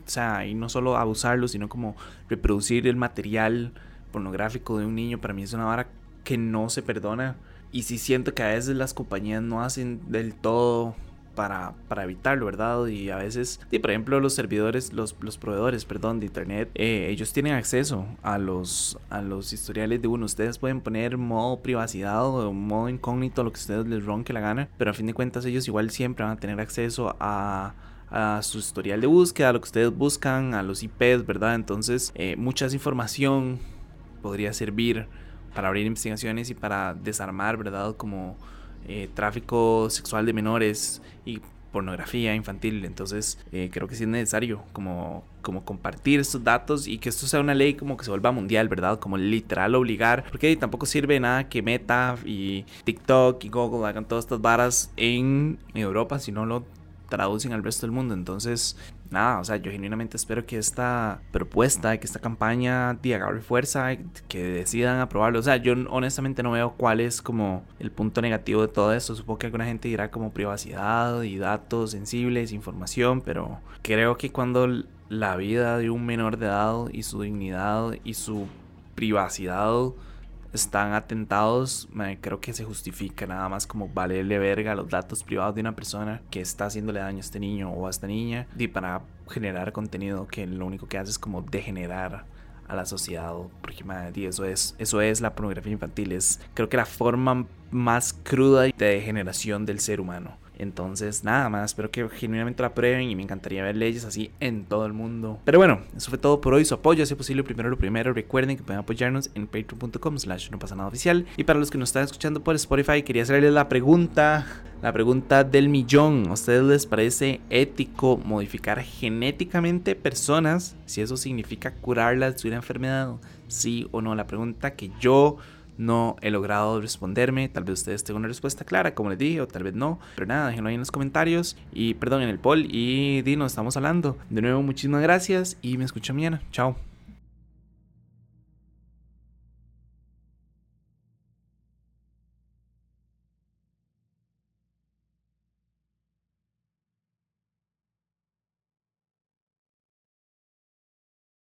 sea, 0.07 0.47
y 0.47 0.55
no 0.55 0.69
solo 0.69 0.97
abusarlo, 0.97 1.49
sino 1.49 1.69
como 1.69 1.97
reproducir 2.31 2.87
el 2.89 2.97
material 2.97 3.75
pornográfico 4.09 4.79
de 4.79 4.87
un 4.87 4.95
niño. 4.95 5.21
Para 5.21 5.35
mí 5.35 5.43
es 5.43 5.53
una 5.53 5.65
vara 5.65 5.89
que 6.25 6.39
no 6.39 6.71
se 6.71 6.83
perdona. 6.83 7.37
Y 7.71 7.83
sí 7.83 7.99
siento 7.99 8.35
que 8.35 8.43
a 8.43 8.49
veces 8.49 8.77
las 8.77 8.95
compañías 8.95 9.43
no 9.43 9.63
hacen 9.63 10.01
del 10.11 10.35
todo 10.35 10.95
para, 11.35 11.75
para 11.87 12.03
evitarlo, 12.03 12.47
¿verdad? 12.47 12.87
Y 12.87 13.11
a 13.11 13.17
veces, 13.17 13.61
y 13.71 13.79
por 13.79 13.91
ejemplo, 13.91 14.19
los 14.19 14.35
servidores, 14.35 14.93
los, 14.93 15.15
los 15.21 15.39
proveedores, 15.39 15.85
perdón, 15.85 16.19
de 16.19 16.27
internet, 16.27 16.71
eh, 16.75 17.07
ellos 17.11 17.33
tienen 17.33 17.53
acceso 17.53 18.07
a 18.23 18.39
los, 18.39 18.99
a 19.11 19.23
los 19.23 19.53
historiales 19.53 20.03
de 20.03 20.09
uno. 20.09 20.27
Ustedes 20.27 20.59
pueden 20.59 20.81
poner 20.81 21.17
modo 21.17 21.61
privacidad 21.61 22.27
o 22.27 22.53
modo 22.53 22.89
incógnito, 22.89 23.45
lo 23.45 23.53
que 23.53 23.61
ustedes 23.61 23.87
les 23.87 24.05
ronque 24.05 24.33
la 24.33 24.41
gana, 24.41 24.69
pero 24.79 24.91
a 24.91 24.95
fin 24.95 25.07
de 25.07 25.15
cuentas 25.15 25.45
ellos 25.45 25.69
igual 25.69 25.91
siempre 25.91 26.25
van 26.25 26.37
a 26.37 26.41
tener 26.41 26.59
acceso 26.59 27.15
a 27.21 27.75
a 28.11 28.41
su 28.43 28.59
historial 28.59 29.01
de 29.01 29.07
búsqueda, 29.07 29.51
a 29.51 29.53
lo 29.53 29.61
que 29.61 29.67
ustedes 29.67 29.95
buscan, 29.95 30.55
a 30.55 30.63
los 30.63 30.83
IPs, 30.83 31.27
¿verdad? 31.27 31.55
Entonces, 31.55 32.13
eh, 32.15 32.37
mucha 32.37 32.67
información 32.67 33.59
podría 34.19 34.53
servir 34.53 35.07
para 35.55 35.69
abrir 35.69 35.87
investigaciones 35.87 36.51
y 36.51 36.55
para 36.55 36.95
desarmar, 36.95 37.57
¿verdad? 37.57 37.97
Como 37.97 38.37
eh, 38.87 39.09
tráfico 39.15 39.91
sexual 39.91 40.27
de 40.27 40.33
menores 40.33 41.03
y 41.25 41.41
pornografía 41.73 42.35
infantil. 42.35 42.85
Entonces 42.85 43.39
eh, 43.53 43.71
creo 43.73 43.89
que 43.89 43.95
sí 43.95 44.05
es 44.05 44.09
necesario 44.09 44.63
como, 44.73 45.25
como 45.43 45.65
compartir 45.65 46.21
estos 46.21 46.43
datos 46.43 46.87
y 46.87 46.99
que 46.99 47.09
esto 47.09 47.27
sea 47.27 47.41
una 47.41 47.55
ley 47.55 47.75
como 47.75 47.97
que 47.97 48.05
se 48.05 48.11
vuelva 48.11 48.33
mundial, 48.33 48.69
¿verdad? 48.69 48.99
Como 48.99 49.17
literal 49.17 49.75
obligar. 49.75 50.25
Porque 50.31 50.55
tampoco 50.57 50.87
sirve 50.87 51.21
nada 51.21 51.49
que 51.49 51.63
Meta 51.63 52.17
y 52.25 52.65
TikTok 52.85 53.45
y 53.45 53.49
Google 53.49 53.87
hagan 53.87 54.07
todas 54.07 54.25
estas 54.25 54.41
varas 54.41 54.93
en 54.97 55.59
Europa 55.75 56.19
si 56.19 56.33
no 56.33 56.47
lo 56.47 56.65
traducen 57.09 57.53
al 57.53 57.63
resto 57.63 57.87
del 57.87 57.93
mundo. 57.93 58.15
Entonces 58.15 58.77
nada, 59.11 59.41
o 59.41 59.45
sea, 59.45 59.57
yo 59.57 59.71
genuinamente 59.71 60.17
espero 60.17 60.45
que 60.45 60.59
esta 60.59 61.21
propuesta, 61.33 61.99
que 61.99 62.07
esta 62.07 62.21
campaña 62.21 62.95
de 62.95 63.15
agarre 63.15 63.41
fuerza, 63.41 63.97
que 64.29 64.43
decidan 64.43 65.01
aprobarlo. 65.01 65.39
O 65.39 65.43
sea, 65.43 65.57
yo 65.57 65.75
honestamente 65.91 66.43
no 66.43 66.53
veo 66.53 66.75
cuál 66.77 67.01
es 67.01 67.23
como 67.23 67.65
el 67.79 67.91
punto 67.91 68.21
negativo 68.21 68.63
de 68.63 68.69
todo 68.69 68.93
esto. 68.93 69.15
Supongo 69.15 69.39
que 69.39 69.47
alguna 69.47 69.65
gente 69.65 69.89
dirá 69.89 70.11
como 70.11 70.33
privacidad 70.33 71.23
y 71.23 71.39
datos 71.39 71.93
sensibles, 71.93 72.53
información, 72.53 73.21
pero 73.21 73.61
creo 73.83 74.17
que 74.17 74.31
cuando 74.31 74.69
la 75.09 75.37
vida 75.37 75.79
de 75.79 75.91
un 75.91 76.05
menor 76.05 76.37
de 76.37 76.47
edad 76.47 76.89
y 76.93 77.03
su 77.03 77.23
dignidad 77.23 77.95
y 78.05 78.15
su 78.15 78.47
privacidad 78.95 79.93
están 80.53 80.93
atentados, 80.93 81.89
creo 82.21 82.41
que 82.41 82.53
se 82.53 82.65
justifica 82.65 83.27
nada 83.27 83.49
más 83.49 83.67
como 83.67 83.89
valerle 83.89 84.39
verga 84.39 84.75
los 84.75 84.89
datos 84.89 85.23
privados 85.23 85.55
de 85.55 85.61
una 85.61 85.77
persona 85.77 86.23
que 86.31 86.41
está 86.41 86.67
haciéndole 86.67 87.01
daño 87.01 87.19
a 87.19 87.21
este 87.21 87.41
niño 87.41 87.71
o 87.71 87.87
a 87.87 87.91
esta 87.91 88.07
niña 88.07 88.47
y 88.57 88.69
para 88.69 89.03
generar 89.29 89.73
contenido 89.73 90.27
que 90.27 90.47
lo 90.47 90.67
único 90.67 90.87
que 90.89 90.99
hace 90.99 91.11
es 91.11 91.19
como 91.19 91.43
degenerar 91.43 92.25
a 92.67 92.77
la 92.77 92.85
sociedad 92.85 93.35
porque 93.63 93.85
eso 94.27 94.45
es 94.45 94.75
eso 94.79 95.01
es 95.01 95.21
la 95.21 95.35
pornografía 95.35 95.73
infantil 95.73 96.13
es 96.13 96.41
creo 96.55 96.69
que 96.69 96.77
la 96.77 96.85
forma 96.87 97.47
más 97.71 98.13
cruda 98.13 98.63
de 98.63 98.73
degeneración 98.77 99.65
del 99.67 99.81
ser 99.81 100.01
humano 100.01 100.37
entonces, 100.59 101.23
nada 101.23 101.49
más, 101.49 101.71
espero 101.71 101.91
que 101.91 102.09
genuinamente 102.09 102.63
la 102.63 102.75
prueben 102.75 103.09
y 103.09 103.15
me 103.15 103.23
encantaría 103.23 103.63
ver 103.63 103.77
leyes 103.77 104.05
así 104.05 104.33
en 104.41 104.65
todo 104.65 104.87
el 104.87 104.93
mundo. 104.93 105.39
Pero 105.45 105.59
bueno, 105.59 105.81
eso 105.97 106.11
fue 106.11 106.19
todo 106.19 106.41
por 106.41 106.53
hoy. 106.55 106.65
Su 106.65 106.75
apoyo, 106.75 107.07
si 107.07 107.15
es 107.15 107.17
posible, 107.17 107.45
primero 107.45 107.71
lo 107.71 107.79
primero. 107.79 108.13
Recuerden 108.13 108.57
que 108.57 108.65
pueden 108.65 108.81
apoyarnos 108.81 109.31
en 109.35 109.47
patreon.com 109.47 110.19
slash 110.19 110.51
no 110.51 110.59
pasa 110.59 110.75
nada 110.75 110.89
oficial. 110.89 111.27
Y 111.37 111.45
para 111.45 111.61
los 111.61 111.71
que 111.71 111.79
nos 111.79 111.91
están 111.91 112.05
escuchando 112.05 112.43
por 112.43 112.57
Spotify, 112.57 113.03
quería 113.03 113.23
hacerles 113.23 113.53
la 113.53 113.69
pregunta, 113.69 114.47
la 114.83 114.93
pregunta 114.93 115.45
del 115.45 115.69
millón. 115.69 116.27
¿A 116.29 116.33
ustedes 116.33 116.65
les 116.65 116.87
parece 116.87 117.41
ético 117.51 118.17
modificar 118.17 118.81
genéticamente 118.83 119.95
personas 119.95 120.77
si 120.87 121.03
eso 121.03 121.17
significa 121.17 121.75
curarlas 121.75 122.43
de 122.43 122.49
una 122.49 122.57
enfermedad? 122.57 123.15
Sí 123.47 123.87
o 123.93 124.03
no. 124.03 124.17
La 124.17 124.27
pregunta 124.27 124.75
que 124.75 124.91
yo 125.01 125.37
no 125.79 126.17
he 126.21 126.31
logrado 126.31 126.81
responderme. 126.81 127.49
Tal 127.49 127.65
vez 127.65 127.81
ustedes 127.81 128.05
tengan 128.05 128.21
una 128.21 128.29
respuesta 128.29 128.65
clara, 128.65 128.95
como 128.95 129.11
les 129.11 129.19
dije, 129.19 129.41
o 129.41 129.49
tal 129.49 129.63
vez 129.63 129.75
no. 129.75 129.99
Pero 130.17 130.27
nada, 130.27 130.49
déjenlo 130.49 130.69
ahí 130.69 130.75
en 130.75 130.81
los 130.81 130.91
comentarios. 130.91 131.57
Y 131.73 131.95
perdón, 131.95 132.23
en 132.23 132.29
el 132.29 132.39
poll. 132.39 132.67
Y 132.69 133.23
dinos, 133.23 133.53
estamos 133.53 133.77
hablando. 133.77 134.19
De 134.29 134.43
nuevo, 134.43 134.63
muchísimas 134.63 135.03
gracias 135.03 135.57
y 135.63 135.79
me 135.79 135.85
escucho 135.85 136.13
mañana. 136.13 136.43
Chao. 136.53 136.77